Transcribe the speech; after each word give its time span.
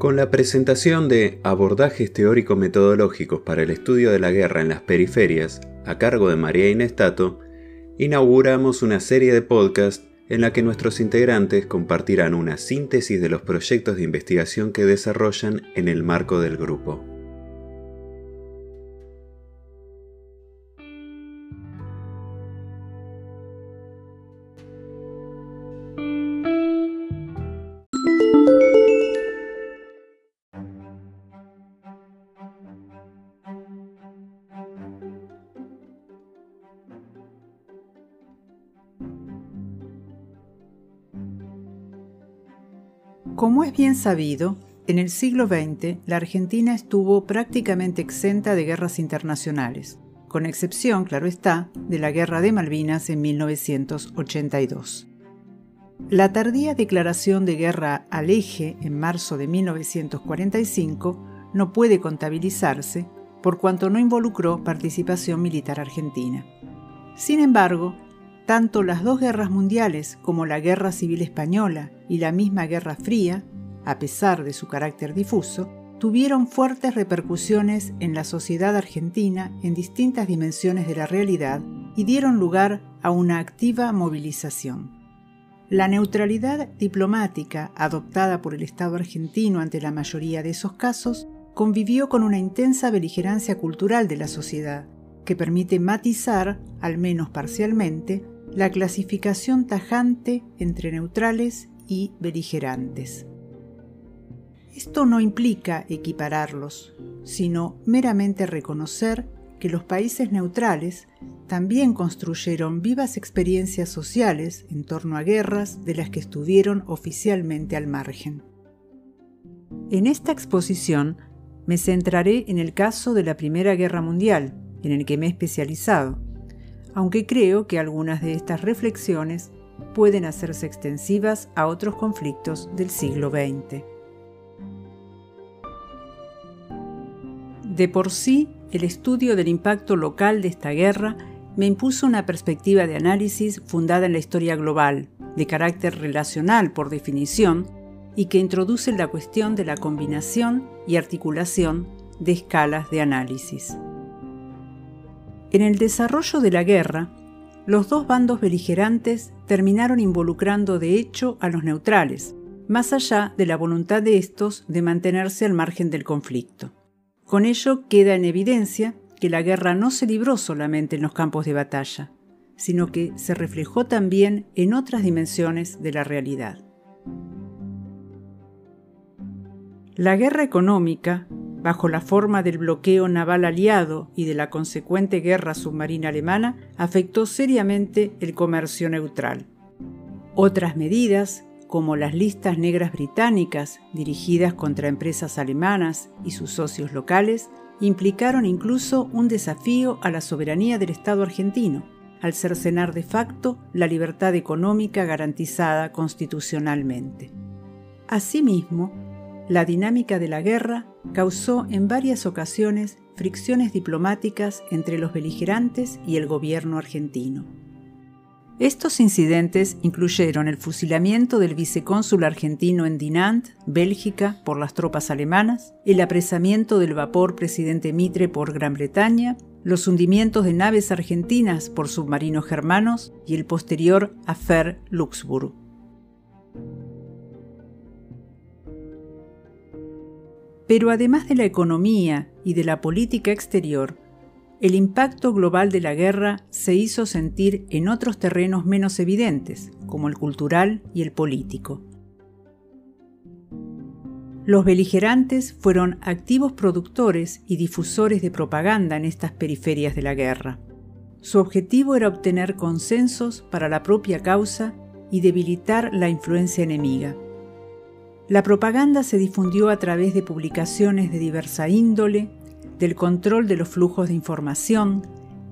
Con 0.00 0.16
la 0.16 0.30
presentación 0.30 1.10
de 1.10 1.40
Abordajes 1.42 2.10
teórico-metodológicos 2.10 3.42
para 3.42 3.62
el 3.62 3.68
estudio 3.68 4.10
de 4.10 4.18
la 4.18 4.30
guerra 4.30 4.62
en 4.62 4.70
las 4.70 4.80
periferias, 4.80 5.60
a 5.84 5.98
cargo 5.98 6.30
de 6.30 6.36
María 6.36 6.70
Inestato, 6.70 7.40
inauguramos 7.98 8.80
una 8.80 8.98
serie 8.98 9.30
de 9.34 9.42
podcasts 9.42 10.06
en 10.30 10.40
la 10.40 10.54
que 10.54 10.62
nuestros 10.62 11.00
integrantes 11.00 11.66
compartirán 11.66 12.32
una 12.32 12.56
síntesis 12.56 13.20
de 13.20 13.28
los 13.28 13.42
proyectos 13.42 13.96
de 13.96 14.04
investigación 14.04 14.72
que 14.72 14.86
desarrollan 14.86 15.64
en 15.74 15.86
el 15.86 16.02
marco 16.02 16.40
del 16.40 16.56
grupo. 16.56 17.04
Como 43.40 43.64
es 43.64 43.72
bien 43.72 43.94
sabido, 43.94 44.58
en 44.86 44.98
el 44.98 45.08
siglo 45.08 45.46
XX 45.46 45.96
la 46.04 46.16
Argentina 46.16 46.74
estuvo 46.74 47.24
prácticamente 47.24 48.02
exenta 48.02 48.54
de 48.54 48.66
guerras 48.66 48.98
internacionales, 48.98 49.98
con 50.28 50.44
excepción, 50.44 51.04
claro 51.04 51.26
está, 51.26 51.70
de 51.88 51.98
la 51.98 52.10
Guerra 52.10 52.42
de 52.42 52.52
Malvinas 52.52 53.08
en 53.08 53.22
1982. 53.22 55.08
La 56.10 56.34
tardía 56.34 56.74
declaración 56.74 57.46
de 57.46 57.56
guerra 57.56 58.06
al 58.10 58.28
eje 58.28 58.76
en 58.82 59.00
marzo 59.00 59.38
de 59.38 59.48
1945 59.48 61.50
no 61.54 61.72
puede 61.72 61.98
contabilizarse 61.98 63.06
por 63.42 63.56
cuanto 63.56 63.88
no 63.88 63.98
involucró 63.98 64.62
participación 64.62 65.40
militar 65.40 65.80
argentina. 65.80 66.44
Sin 67.16 67.40
embargo, 67.40 67.96
tanto 68.46 68.82
las 68.82 69.02
dos 69.02 69.20
guerras 69.20 69.50
mundiales 69.50 70.18
como 70.22 70.46
la 70.46 70.60
Guerra 70.60 70.92
Civil 70.92 71.22
Española 71.22 71.90
y 72.08 72.18
la 72.18 72.32
misma 72.32 72.66
Guerra 72.66 72.96
Fría, 72.96 73.44
a 73.84 73.98
pesar 73.98 74.44
de 74.44 74.52
su 74.52 74.68
carácter 74.68 75.14
difuso, 75.14 75.70
tuvieron 75.98 76.46
fuertes 76.46 76.94
repercusiones 76.94 77.92
en 78.00 78.14
la 78.14 78.24
sociedad 78.24 78.74
argentina 78.74 79.52
en 79.62 79.74
distintas 79.74 80.26
dimensiones 80.26 80.88
de 80.88 80.96
la 80.96 81.06
realidad 81.06 81.62
y 81.94 82.04
dieron 82.04 82.38
lugar 82.38 82.80
a 83.02 83.10
una 83.10 83.38
activa 83.38 83.92
movilización. 83.92 84.98
La 85.68 85.86
neutralidad 85.86 86.68
diplomática 86.78 87.70
adoptada 87.76 88.42
por 88.42 88.54
el 88.54 88.62
Estado 88.62 88.96
argentino 88.96 89.60
ante 89.60 89.80
la 89.80 89.92
mayoría 89.92 90.42
de 90.42 90.50
esos 90.50 90.72
casos 90.72 91.28
convivió 91.54 92.08
con 92.08 92.22
una 92.22 92.38
intensa 92.38 92.90
beligerancia 92.90 93.58
cultural 93.58 94.08
de 94.08 94.16
la 94.16 94.26
sociedad, 94.26 94.88
que 95.24 95.36
permite 95.36 95.78
matizar, 95.78 96.60
al 96.80 96.98
menos 96.98 97.30
parcialmente, 97.30 98.24
la 98.54 98.70
clasificación 98.70 99.66
tajante 99.66 100.42
entre 100.58 100.92
neutrales 100.92 101.68
y 101.86 102.12
beligerantes. 102.20 103.26
Esto 104.74 105.06
no 105.06 105.20
implica 105.20 105.84
equipararlos, 105.88 106.94
sino 107.24 107.80
meramente 107.84 108.46
reconocer 108.46 109.28
que 109.58 109.68
los 109.68 109.84
países 109.84 110.32
neutrales 110.32 111.06
también 111.46 111.92
construyeron 111.92 112.80
vivas 112.80 113.16
experiencias 113.16 113.88
sociales 113.88 114.64
en 114.70 114.84
torno 114.84 115.16
a 115.16 115.22
guerras 115.22 115.84
de 115.84 115.94
las 115.94 116.10
que 116.10 116.20
estuvieron 116.20 116.82
oficialmente 116.86 117.76
al 117.76 117.86
margen. 117.86 118.42
En 119.90 120.06
esta 120.06 120.32
exposición 120.32 121.18
me 121.66 121.76
centraré 121.76 122.44
en 122.48 122.58
el 122.58 122.72
caso 122.72 123.12
de 123.14 123.22
la 123.22 123.36
Primera 123.36 123.74
Guerra 123.74 124.00
Mundial, 124.00 124.54
en 124.82 124.92
el 124.92 125.04
que 125.04 125.18
me 125.18 125.26
he 125.26 125.28
especializado, 125.28 126.18
aunque 126.94 127.26
creo 127.26 127.66
que 127.66 127.78
algunas 127.78 128.22
de 128.22 128.32
estas 128.32 128.62
reflexiones 128.62 129.50
pueden 129.94 130.24
hacerse 130.24 130.66
extensivas 130.66 131.48
a 131.54 131.66
otros 131.66 131.96
conflictos 131.96 132.68
del 132.76 132.90
siglo 132.90 133.30
XX. 133.30 133.82
De 137.64 137.88
por 137.88 138.10
sí, 138.10 138.48
el 138.72 138.84
estudio 138.84 139.36
del 139.36 139.48
impacto 139.48 139.96
local 139.96 140.42
de 140.42 140.48
esta 140.48 140.70
guerra 140.70 141.16
me 141.56 141.66
impuso 141.66 142.06
una 142.06 142.26
perspectiva 142.26 142.86
de 142.86 142.96
análisis 142.96 143.62
fundada 143.64 144.06
en 144.06 144.12
la 144.12 144.18
historia 144.18 144.56
global, 144.56 145.08
de 145.36 145.46
carácter 145.46 145.98
relacional 145.98 146.72
por 146.72 146.90
definición, 146.90 147.66
y 148.16 148.26
que 148.26 148.38
introduce 148.38 148.92
la 148.92 149.06
cuestión 149.06 149.54
de 149.54 149.64
la 149.64 149.76
combinación 149.76 150.68
y 150.86 150.96
articulación 150.96 151.88
de 152.18 152.32
escalas 152.32 152.90
de 152.90 153.00
análisis. 153.00 153.76
En 155.52 155.62
el 155.62 155.78
desarrollo 155.78 156.40
de 156.40 156.50
la 156.52 156.62
guerra, 156.62 157.10
los 157.66 157.88
dos 157.88 158.06
bandos 158.06 158.40
beligerantes 158.40 159.32
terminaron 159.46 159.98
involucrando 159.98 160.78
de 160.78 160.94
hecho 160.94 161.38
a 161.40 161.48
los 161.48 161.64
neutrales, 161.64 162.36
más 162.68 162.92
allá 162.92 163.34
de 163.36 163.46
la 163.46 163.56
voluntad 163.56 164.00
de 164.00 164.16
estos 164.16 164.64
de 164.68 164.80
mantenerse 164.80 165.44
al 165.44 165.54
margen 165.54 165.90
del 165.90 166.04
conflicto. 166.04 166.72
Con 167.24 167.44
ello 167.44 167.88
queda 167.88 168.14
en 168.14 168.24
evidencia 168.24 168.94
que 169.20 169.28
la 169.28 169.42
guerra 169.42 169.74
no 169.74 169.90
se 169.90 170.06
libró 170.06 170.36
solamente 170.36 170.96
en 170.96 171.02
los 171.02 171.12
campos 171.12 171.46
de 171.46 171.52
batalla, 171.52 172.12
sino 172.56 172.92
que 172.92 173.12
se 173.16 173.34
reflejó 173.34 173.86
también 173.86 174.46
en 174.54 174.72
otras 174.72 175.02
dimensiones 175.02 175.82
de 175.82 175.92
la 175.92 176.04
realidad. 176.04 176.58
La 179.96 180.16
guerra 180.16 180.44
económica 180.44 181.26
bajo 181.62 181.88
la 181.88 182.00
forma 182.00 182.42
del 182.42 182.58
bloqueo 182.58 183.08
naval 183.08 183.44
aliado 183.44 184.10
y 184.14 184.24
de 184.24 184.34
la 184.34 184.50
consecuente 184.50 185.20
guerra 185.20 185.54
submarina 185.54 186.08
alemana, 186.08 186.56
afectó 186.76 187.26
seriamente 187.26 188.12
el 188.20 188.34
comercio 188.34 188.88
neutral. 188.88 189.46
Otras 190.34 190.76
medidas, 190.76 191.44
como 191.66 191.96
las 191.96 192.14
listas 192.14 192.58
negras 192.58 192.92
británicas 192.92 193.80
dirigidas 193.92 194.54
contra 194.54 194.88
empresas 194.88 195.38
alemanas 195.38 196.10
y 196.24 196.32
sus 196.32 196.50
socios 196.50 196.92
locales, 196.92 197.50
implicaron 197.80 198.44
incluso 198.44 199.08
un 199.12 199.28
desafío 199.28 199.98
a 200.02 200.10
la 200.10 200.20
soberanía 200.20 200.78
del 200.78 200.90
Estado 200.90 201.22
argentino, 201.22 201.84
al 202.20 202.34
cercenar 202.34 202.92
de 202.92 203.02
facto 203.02 203.58
la 203.72 203.86
libertad 203.86 204.34
económica 204.34 205.04
garantizada 205.04 205.92
constitucionalmente. 205.92 207.30
Asimismo, 208.08 208.92
la 209.48 209.64
dinámica 209.64 210.18
de 210.18 210.28
la 210.28 210.42
guerra 210.42 210.86
causó 211.12 211.66
en 211.70 211.88
varias 211.88 212.26
ocasiones 212.26 212.98
fricciones 213.16 213.72
diplomáticas 213.72 214.62
entre 214.70 214.98
los 214.98 215.12
beligerantes 215.12 216.00
y 216.06 216.16
el 216.16 216.26
gobierno 216.26 216.78
argentino. 216.78 217.44
Estos 218.60 219.00
incidentes 219.00 219.78
incluyeron 219.80 220.46
el 220.46 220.58
fusilamiento 220.58 221.38
del 221.38 221.54
vicecónsul 221.54 222.24
argentino 222.24 222.84
en 222.84 222.98
Dinant, 222.98 223.48
Bélgica, 223.66 224.42
por 224.44 224.58
las 224.58 224.74
tropas 224.74 225.10
alemanas, 225.10 225.72
el 225.86 225.98
apresamiento 226.02 226.78
del 226.78 226.92
vapor 226.92 227.36
presidente 227.36 227.94
Mitre 227.94 228.28
por 228.28 228.52
Gran 228.52 228.74
Bretaña, 228.74 229.38
los 229.64 229.88
hundimientos 229.88 230.44
de 230.44 230.52
naves 230.52 230.92
argentinas 230.92 231.70
por 231.70 231.88
submarinos 231.88 232.44
germanos 232.44 233.14
y 233.26 233.34
el 233.34 233.46
posterior 233.46 234.14
Affair 234.26 234.78
Luxemburg. 234.90 235.59
Pero 240.70 240.90
además 240.90 241.26
de 241.26 241.34
la 241.34 241.44
economía 241.44 242.30
y 242.44 242.54
de 242.54 242.62
la 242.62 242.80
política 242.80 243.32
exterior, 243.32 243.98
el 244.60 244.76
impacto 244.76 245.32
global 245.34 245.72
de 245.72 245.80
la 245.80 245.96
guerra 245.96 246.44
se 246.50 246.76
hizo 246.76 247.06
sentir 247.06 247.66
en 247.70 247.88
otros 247.88 248.20
terrenos 248.20 248.66
menos 248.66 249.00
evidentes, 249.00 249.72
como 249.88 250.06
el 250.06 250.14
cultural 250.14 250.80
y 250.94 251.02
el 251.02 251.10
político. 251.10 251.82
Los 254.44 254.64
beligerantes 254.64 255.54
fueron 255.54 255.98
activos 256.02 256.52
productores 256.52 257.42
y 257.48 257.56
difusores 257.56 258.22
de 258.22 258.30
propaganda 258.30 258.96
en 258.96 259.06
estas 259.06 259.32
periferias 259.32 259.96
de 259.96 260.02
la 260.02 260.14
guerra. 260.14 260.60
Su 261.20 261.40
objetivo 261.40 261.96
era 261.96 262.06
obtener 262.06 262.54
consensos 262.54 263.42
para 263.42 263.68
la 263.68 263.82
propia 263.82 264.20
causa 264.20 264.72
y 265.10 265.20
debilitar 265.20 265.90
la 265.92 266.08
influencia 266.08 266.62
enemiga. 266.62 267.16
La 268.30 268.44
propaganda 268.44 269.02
se 269.02 269.18
difundió 269.18 269.70
a 269.70 269.80
través 269.80 270.14
de 270.14 270.22
publicaciones 270.22 271.10
de 271.10 271.18
diversa 271.18 271.68
índole, 271.68 272.30
del 272.78 272.94
control 272.94 273.48
de 273.48 273.56
los 273.56 273.68
flujos 273.68 274.06
de 274.06 274.14
información, 274.14 275.02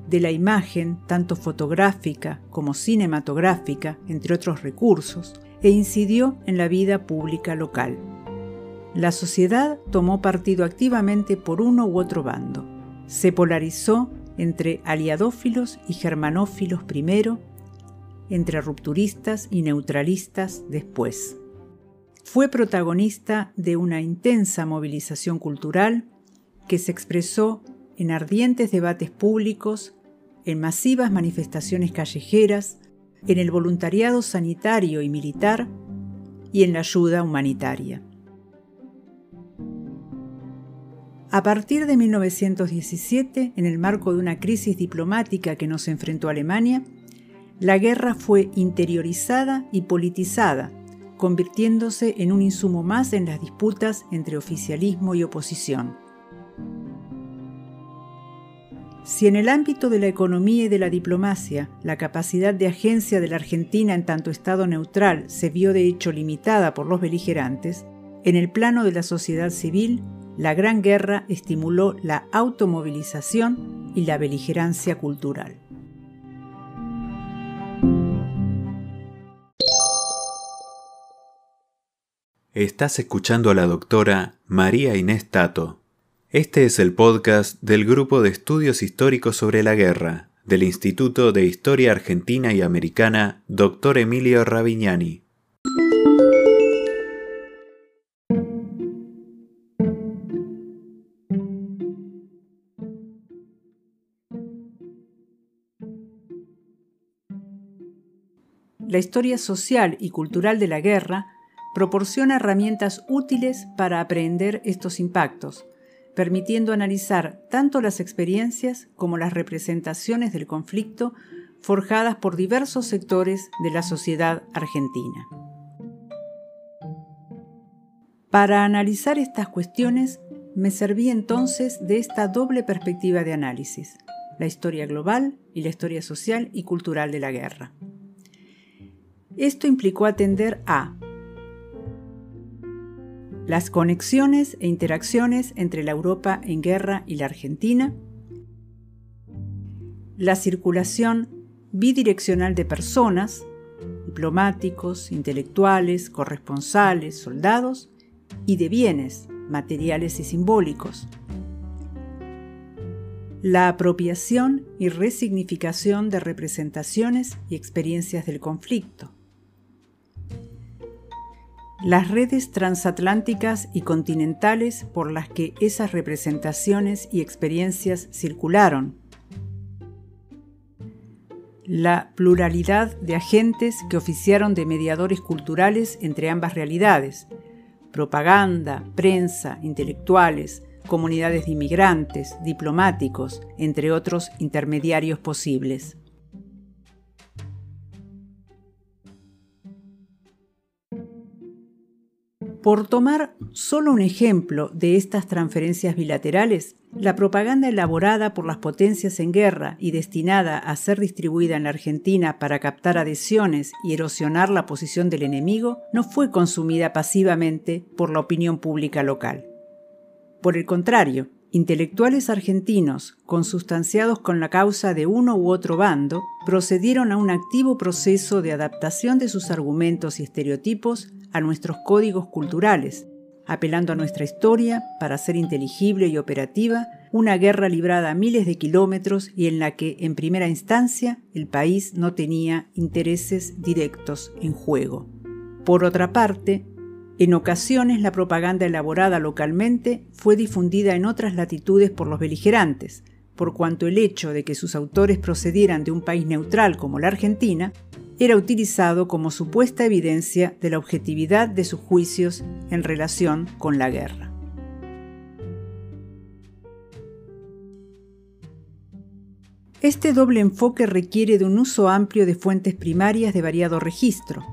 de 0.09 0.21
la 0.21 0.31
imagen, 0.31 0.97
tanto 1.09 1.35
fotográfica 1.35 2.41
como 2.51 2.75
cinematográfica, 2.75 3.99
entre 4.07 4.33
otros 4.33 4.63
recursos, 4.63 5.41
e 5.61 5.71
incidió 5.71 6.39
en 6.47 6.57
la 6.57 6.69
vida 6.69 7.05
pública 7.05 7.57
local. 7.57 7.99
La 8.95 9.11
sociedad 9.11 9.81
tomó 9.91 10.23
partido 10.23 10.65
activamente 10.65 11.37
por 11.37 11.61
uno 11.61 11.85
u 11.85 11.99
otro 11.99 12.23
bando. 12.23 12.65
Se 13.09 13.33
polarizó 13.33 14.09
entre 14.37 14.83
aliadófilos 14.85 15.81
y 15.89 15.95
germanófilos 15.95 16.85
primero, 16.85 17.41
entre 18.31 18.61
rupturistas 18.61 19.49
y 19.51 19.63
neutralistas 19.63 20.63
después. 20.71 21.37
Fue 22.31 22.51
protagonista 22.51 23.55
de 23.57 23.79
una 23.79 24.03
intensa 24.03 24.67
movilización 24.67 25.39
cultural 25.39 26.05
que 26.69 26.77
se 26.77 26.93
expresó 26.93 27.63
en 27.97 28.11
ardientes 28.11 28.71
debates 28.71 29.11
públicos, 29.11 29.97
en 30.45 30.61
masivas 30.61 31.11
manifestaciones 31.11 31.91
callejeras, 31.91 32.81
en 33.27 33.39
el 33.39 33.51
voluntariado 33.51 34.21
sanitario 34.21 35.01
y 35.01 35.09
militar 35.09 35.69
y 36.53 36.65
en 36.65 36.75
la 36.75 36.81
ayuda 36.81 37.23
humanitaria. 37.23 38.03
A 41.31 41.43
partir 41.43 41.87
de 41.87 41.97
1917, 41.97 43.55
en 43.57 43.65
el 43.65 43.79
marco 43.79 44.13
de 44.13 44.19
una 44.19 44.39
crisis 44.39 44.77
diplomática 44.77 45.57
que 45.57 45.67
nos 45.67 45.89
enfrentó 45.89 46.29
Alemania, 46.29 46.85
la 47.59 47.79
guerra 47.79 48.15
fue 48.15 48.51
interiorizada 48.55 49.67
y 49.73 49.81
politizada, 49.83 50.78
convirtiéndose 51.19 52.15
en 52.17 52.33
un 52.33 52.41
insumo 52.41 52.83
más 52.83 53.13
en 53.13 53.27
las 53.27 53.41
disputas 53.41 54.07
entre 54.11 54.39
oficialismo 54.39 55.15
y 55.15 55.23
oposición. 55.23 55.97
Si 59.05 59.27
en 59.27 59.37
el 59.37 59.49
ámbito 59.49 59.89
de 59.89 59.99
la 59.99 60.07
economía 60.07 60.65
y 60.65 60.69
de 60.69 60.79
la 60.79 60.91
diplomacia 60.91 61.71
la 61.83 61.97
capacidad 61.97 62.53
de 62.53 62.67
agencia 62.67 63.21
de 63.21 63.29
la 63.29 63.37
Argentina 63.37 63.95
en 63.95 64.05
tanto 64.05 64.31
Estado 64.31 64.67
neutral 64.67 65.25
se 65.29 65.49
vio 65.49 65.73
de 65.73 65.87
hecho 65.87 66.13
limitada 66.13 66.75
por 66.75 66.87
los 66.87 67.01
beligerantes, 67.01 67.87
en 68.25 68.37
el 68.37 68.51
plano 68.51 68.85
de 68.85 68.93
la 68.93 69.03
sociedad 69.03 69.51
civil 69.51 70.03
la 70.37 70.55
Gran 70.55 70.83
Guerra 70.83 71.25
estimuló 71.29 71.97
la 72.03 72.29
automovilización 72.33 73.93
y 73.95 74.05
la 74.05 74.19
beligerancia 74.19 74.99
cultural. 74.99 75.57
Estás 82.55 82.99
escuchando 82.99 83.51
a 83.51 83.55
la 83.55 83.67
doctora 83.67 84.37
María 84.47 84.97
Inés 84.97 85.29
Tato. 85.29 85.83
Este 86.31 86.65
es 86.65 86.79
el 86.79 86.95
podcast 86.95 87.61
del 87.61 87.85
Grupo 87.85 88.23
de 88.23 88.31
Estudios 88.31 88.83
Históricos 88.83 89.37
sobre 89.37 89.63
la 89.63 89.75
Guerra 89.75 90.31
del 90.47 90.63
Instituto 90.63 91.33
de 91.33 91.45
Historia 91.45 91.93
Argentina 91.93 92.55
y 92.55 92.63
Americana 92.63 93.43
Dr. 93.49 93.99
Emilio 93.99 94.47
Ravignani. 94.47 95.25
La 108.89 108.97
historia 108.97 109.37
social 109.37 109.99
y 110.01 110.09
cultural 110.09 110.59
de 110.59 110.67
la 110.67 110.81
guerra 110.81 111.27
proporciona 111.79 112.35
herramientas 112.35 113.05
útiles 113.09 113.69
para 113.77 114.01
aprender 114.01 114.61
estos 114.65 114.99
impactos, 114.99 115.65
permitiendo 116.17 116.73
analizar 116.73 117.41
tanto 117.53 117.81
las 117.81 118.01
experiencias 118.01 118.89
como 118.97 119.17
las 119.17 119.33
representaciones 119.33 120.33
del 120.33 120.49
conflicto 120.49 121.15
forjadas 121.61 122.17
por 122.17 122.35
diversos 122.35 122.87
sectores 122.87 123.49
de 123.63 123.71
la 123.71 123.85
sociedad 123.85 124.43
argentina. 124.55 125.25
Para 128.29 128.65
analizar 128.65 129.17
estas 129.17 129.49
cuestiones, 129.49 130.19
me 130.57 130.73
serví 130.73 131.11
entonces 131.11 131.79
de 131.87 131.99
esta 131.99 132.27
doble 132.27 132.65
perspectiva 132.65 133.23
de 133.23 133.35
análisis, 133.35 133.99
la 134.41 134.47
historia 134.47 134.87
global 134.87 135.39
y 135.55 135.63
la 135.63 135.69
historia 135.69 136.03
social 136.03 136.51
y 136.53 136.65
cultural 136.65 137.13
de 137.13 137.21
la 137.21 137.31
guerra. 137.31 137.73
Esto 139.37 139.69
implicó 139.69 140.07
atender 140.07 140.61
a 140.67 140.97
las 143.49 143.71
conexiones 143.71 144.59
e 144.61 144.67
interacciones 144.67 145.55
entre 145.57 145.83
la 145.83 145.93
Europa 145.93 146.39
en 146.45 146.61
guerra 146.61 147.03
y 147.07 147.15
la 147.15 147.25
Argentina, 147.25 147.95
la 150.19 150.37
circulación 150.37 151.31
bidireccional 151.73 152.55
de 152.55 152.67
personas, 152.67 153.47
diplomáticos, 154.05 155.11
intelectuales, 155.11 156.11
corresponsales, 156.11 157.19
soldados, 157.19 157.91
y 158.45 158.57
de 158.57 158.69
bienes, 158.69 159.29
materiales 159.49 160.21
y 160.21 160.25
simbólicos, 160.25 161.09
la 163.41 163.69
apropiación 163.69 164.67
y 164.79 164.91
resignificación 164.91 166.11
de 166.11 166.21
representaciones 166.21 167.39
y 167.49 167.57
experiencias 167.57 168.27
del 168.27 168.41
conflicto, 168.41 169.15
las 171.83 172.11
redes 172.11 172.51
transatlánticas 172.51 173.69
y 173.73 173.83
continentales 173.83 174.85
por 174.93 175.13
las 175.13 175.29
que 175.29 175.55
esas 175.61 175.93
representaciones 175.93 177.09
y 177.13 177.21
experiencias 177.21 178.09
circularon, 178.13 178.97
la 181.65 182.13
pluralidad 182.15 182.97
de 182.97 183.15
agentes 183.15 183.77
que 183.91 183.99
oficiaron 183.99 184.55
de 184.55 184.65
mediadores 184.65 185.21
culturales 185.21 185.99
entre 186.01 186.31
ambas 186.31 186.55
realidades, 186.55 187.29
propaganda, 187.93 188.85
prensa, 188.95 189.59
intelectuales, 189.63 190.63
comunidades 190.87 191.45
de 191.45 191.53
inmigrantes, 191.53 192.35
diplomáticos, 192.43 193.43
entre 193.59 193.93
otros 193.93 194.31
intermediarios 194.39 195.19
posibles. 195.19 195.98
Por 202.63 202.89
tomar 202.89 203.37
solo 203.53 203.93
un 203.93 204.01
ejemplo 204.01 204.69
de 204.75 204.97
estas 204.97 205.29
transferencias 205.29 205.95
bilaterales, 205.95 206.75
la 206.93 207.15
propaganda 207.15 207.69
elaborada 207.69 208.35
por 208.35 208.47
las 208.47 208.57
potencias 208.57 209.21
en 209.21 209.31
guerra 209.31 209.77
y 209.79 209.93
destinada 209.93 210.59
a 210.59 210.75
ser 210.75 210.99
distribuida 210.99 211.57
en 211.57 211.65
la 211.65 211.69
Argentina 211.69 212.39
para 212.41 212.59
captar 212.59 212.99
adhesiones 212.99 213.73
y 213.85 213.95
erosionar 213.95 214.51
la 214.51 214.67
posición 214.67 215.09
del 215.09 215.23
enemigo 215.23 215.79
no 215.93 216.03
fue 216.03 216.33
consumida 216.33 216.93
pasivamente 216.93 217.85
por 217.97 218.11
la 218.11 218.21
opinión 218.21 218.59
pública 218.59 219.05
local. 219.05 219.47
Por 220.43 220.57
el 220.57 220.65
contrario, 220.65 221.29
intelectuales 221.53 222.29
argentinos, 222.29 223.17
consustanciados 223.25 224.19
con 224.19 224.41
la 224.41 224.51
causa 224.51 224.95
de 224.95 225.07
uno 225.07 225.37
u 225.37 225.51
otro 225.51 225.77
bando, 225.77 226.23
procedieron 226.45 227.13
a 227.13 227.17
un 227.17 227.31
activo 227.31 227.79
proceso 227.79 228.43
de 228.43 228.53
adaptación 228.53 229.19
de 229.19 229.29
sus 229.29 229.51
argumentos 229.51 230.19
y 230.19 230.25
estereotipos 230.25 231.13
a 231.33 231.41
nuestros 231.41 231.77
códigos 231.85 232.29
culturales, 232.29 233.07
apelando 233.47 233.93
a 233.93 233.97
nuestra 233.97 234.25
historia 234.25 234.85
para 235.01 235.15
hacer 235.15 235.35
inteligible 235.37 236.07
y 236.07 236.19
operativa 236.19 236.87
una 237.13 237.39
guerra 237.39 237.69
librada 237.69 238.11
a 238.11 238.15
miles 238.15 238.45
de 238.47 238.57
kilómetros 238.57 239.31
y 239.35 239.47
en 239.47 239.59
la 239.59 239.75
que, 239.77 239.97
en 240.01 240.15
primera 240.15 240.49
instancia, 240.49 241.21
el 241.33 241.47
país 241.47 241.95
no 241.95 242.15
tenía 242.15 242.69
intereses 242.75 243.63
directos 243.63 244.33
en 244.43 244.53
juego. 244.53 245.09
Por 245.65 245.85
otra 245.85 246.13
parte, 246.13 246.67
en 247.19 247.35
ocasiones 247.35 248.01
la 248.01 248.13
propaganda 248.13 248.67
elaborada 248.67 249.19
localmente 249.19 250.07
fue 250.13 250.37
difundida 250.37 250.95
en 250.95 251.07
otras 251.07 251.35
latitudes 251.35 251.91
por 251.91 252.07
los 252.07 252.21
beligerantes, 252.21 253.03
por 253.39 253.55
cuanto 253.55 253.87
el 253.87 253.97
hecho 253.97 254.33
de 254.33 254.45
que 254.45 254.57
sus 254.57 254.75
autores 254.75 255.17
procedieran 255.17 255.85
de 255.85 255.93
un 255.93 256.03
país 256.03 256.27
neutral 256.27 256.77
como 256.77 256.99
la 256.99 257.07
Argentina 257.07 257.73
era 258.19 258.37
utilizado 258.37 259.07
como 259.07 259.31
supuesta 259.31 259.85
evidencia 259.87 260.57
de 260.61 260.71
la 260.71 260.79
objetividad 260.79 261.49
de 261.49 261.65
sus 261.65 261.79
juicios 261.79 262.45
en 262.71 262.83
relación 262.83 263.49
con 263.59 263.79
la 263.79 263.91
guerra. 263.91 264.33
Este 269.81 270.13
doble 270.13 270.41
enfoque 270.41 270.87
requiere 270.87 271.39
de 271.39 271.45
un 271.45 271.61
uso 271.61 271.89
amplio 271.89 272.27
de 272.27 272.35
fuentes 272.35 272.75
primarias 272.75 273.33
de 273.33 273.43
variado 273.43 273.79
registro, 273.79 274.45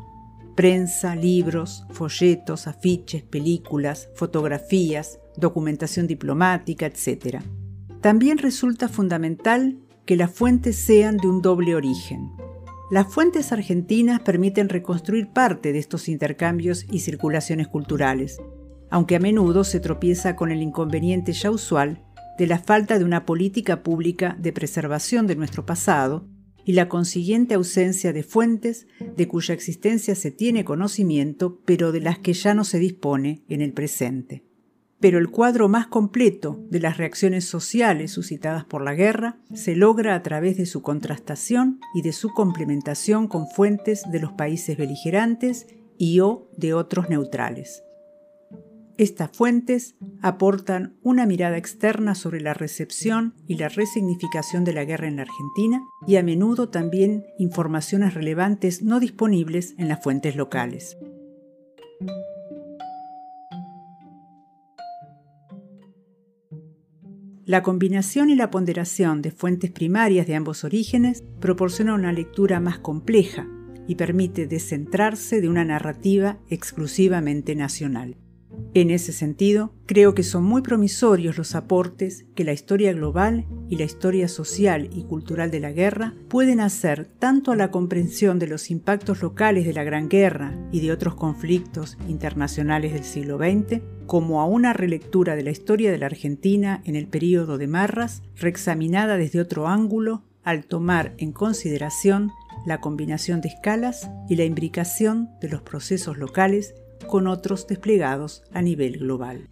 prensa, 0.56 1.16
libros, 1.16 1.86
folletos, 1.90 2.68
afiches, 2.68 3.24
películas, 3.24 4.10
fotografías, 4.14 5.20
documentación 5.38 6.06
diplomática, 6.06 6.86
etc. 6.86 7.42
También 8.02 8.38
resulta 8.38 8.88
fundamental 8.88 9.80
que 10.06 10.16
las 10.16 10.32
fuentes 10.32 10.76
sean 10.76 11.18
de 11.18 11.28
un 11.28 11.42
doble 11.42 11.76
origen. 11.76 12.32
Las 12.92 13.12
fuentes 13.12 13.52
argentinas 13.52 14.20
permiten 14.20 14.70
reconstruir 14.70 15.30
parte 15.34 15.74
de 15.74 15.80
estos 15.80 16.08
intercambios 16.08 16.86
y 16.92 17.00
circulaciones 17.00 17.68
culturales, 17.68 18.38
aunque 18.92 19.16
a 19.16 19.20
menudo 19.20 19.64
se 19.64 19.80
tropieza 19.80 20.36
con 20.36 20.52
el 20.52 20.62
inconveniente 20.62 21.34
ya 21.34 21.50
usual 21.50 22.04
de 22.38 22.48
la 22.48 22.60
falta 22.60 23.00
de 23.00 23.06
una 23.06 23.26
política 23.26 23.82
pública 23.82 24.38
de 24.40 24.54
preservación 24.54 25.26
de 25.26 25.36
nuestro 25.36 25.66
pasado 25.66 26.28
y 26.64 26.74
la 26.74 26.90
consiguiente 26.90 27.56
ausencia 27.56 28.12
de 28.12 28.24
fuentes 28.24 28.88
de 29.16 29.28
cuya 29.28 29.54
existencia 29.54 30.16
se 30.16 30.32
tiene 30.32 30.66
conocimiento, 30.66 31.62
pero 31.66 31.92
de 31.92 32.02
las 32.02 32.20
que 32.20 32.34
ya 32.34 32.54
no 32.54 32.64
se 32.64 32.80
dispone 32.80 33.44
en 33.48 33.62
el 33.62 33.74
presente. 33.74 34.44
Pero 35.06 35.20
el 35.20 35.30
cuadro 35.30 35.70
más 35.70 35.86
completo 35.86 36.66
de 36.72 36.80
las 36.80 36.98
reacciones 36.98 37.46
sociales 37.46 38.10
suscitadas 38.10 38.66
por 38.66 38.84
la 38.84 38.96
guerra 38.96 39.38
se 39.54 39.76
logra 39.76 40.16
a 40.16 40.24
través 40.24 40.58
de 40.58 40.66
su 40.66 40.82
contrastación 40.82 41.80
y 41.94 42.02
de 42.02 42.12
su 42.12 42.34
complementación 42.34 43.28
con 43.28 43.46
fuentes 43.48 44.02
de 44.12 44.20
los 44.20 44.32
países 44.32 44.78
beligerantes 44.78 45.68
y 46.00 46.22
o 46.22 46.50
de 46.58 46.74
otros 46.74 47.08
neutrales. 47.08 47.84
Estas 48.98 49.30
fuentes 49.30 49.94
aportan 50.24 50.98
una 51.04 51.28
mirada 51.28 51.58
externa 51.58 52.16
sobre 52.16 52.42
la 52.42 52.56
recepción 52.56 53.36
y 53.46 53.58
la 53.58 53.70
resignificación 53.70 54.64
de 54.64 54.74
la 54.74 54.86
guerra 54.86 55.08
en 55.08 55.18
la 55.18 55.22
Argentina 55.22 55.84
y 56.08 56.16
a 56.16 56.24
menudo 56.24 56.70
también 56.70 57.28
informaciones 57.38 58.16
relevantes 58.16 58.82
no 58.82 59.00
disponibles 59.00 59.76
en 59.78 59.88
las 59.88 60.02
fuentes 60.02 60.36
locales. 60.36 60.98
La 67.46 67.62
combinación 67.62 68.32
y 68.32 68.36
la 68.36 68.50
ponderación 68.50 69.22
de 69.22 69.30
fuentes 69.30 69.70
primarias 69.70 70.26
de 70.26 70.34
ambos 70.34 70.64
orígenes 70.64 71.24
proporciona 71.40 71.94
una 71.94 72.12
lectura 72.12 72.60
más 72.60 72.80
compleja 72.80 73.48
y 73.88 73.94
permite 73.96 74.48
descentrarse 74.48 75.42
de 75.42 75.48
una 75.48 75.64
narrativa 75.64 76.40
exclusivamente 76.50 77.56
nacional. 77.56 78.18
En 78.76 78.92
ese 78.92 79.14
sentido, 79.14 79.72
creo 79.86 80.14
que 80.16 80.24
son 80.24 80.44
muy 80.44 80.62
promisorios 80.62 81.38
los 81.38 81.56
aportes 81.56 82.26
que 82.36 82.44
la 82.44 82.52
historia 82.52 82.92
global 82.92 83.46
y 83.70 83.78
la 83.78 83.86
historia 83.86 84.28
social 84.28 84.90
y 84.92 85.06
cultural 85.06 85.50
de 85.50 85.62
la 85.62 85.72
guerra 85.72 86.14
pueden 86.28 86.60
hacer 86.60 87.06
tanto 87.06 87.54
a 87.54 87.56
la 87.56 87.72
comprensión 87.72 88.38
de 88.38 88.48
los 88.48 88.70
impactos 88.70 89.22
locales 89.22 89.66
de 89.66 89.72
la 89.72 89.86
Gran 89.86 90.10
Guerra 90.10 90.54
y 90.74 90.82
de 90.82 90.92
otros 90.92 91.16
conflictos 91.16 91.98
internacionales 92.10 92.92
del 92.92 93.06
siglo 93.06 93.38
XX, 93.38 93.82
como 94.08 94.42
a 94.42 94.46
una 94.46 94.74
relectura 94.74 95.38
de 95.38 95.44
la 95.44 95.52
historia 95.52 95.90
de 95.90 95.98
la 95.98 96.08
Argentina 96.08 96.82
en 96.84 96.98
el 96.98 97.08
período 97.08 97.58
de 97.58 97.68
Marras, 97.68 98.24
reexaminada 98.36 99.16
desde 99.16 99.40
otro 99.40 99.70
ángulo 99.70 100.24
al 100.44 100.66
tomar 100.66 101.14
en 101.18 101.32
consideración 101.32 102.34
la 102.66 102.82
combinación 102.82 103.40
de 103.40 103.48
escalas 103.48 104.10
y 104.28 104.36
la 104.36 104.44
imbricación 104.44 105.30
de 105.40 105.48
los 105.48 105.62
procesos 105.62 106.18
locales 106.18 106.76
con 107.08 107.28
otros 107.28 107.68
desplegados 107.68 108.44
a 108.54 108.62
nivel 108.62 109.00
global. 109.00 109.48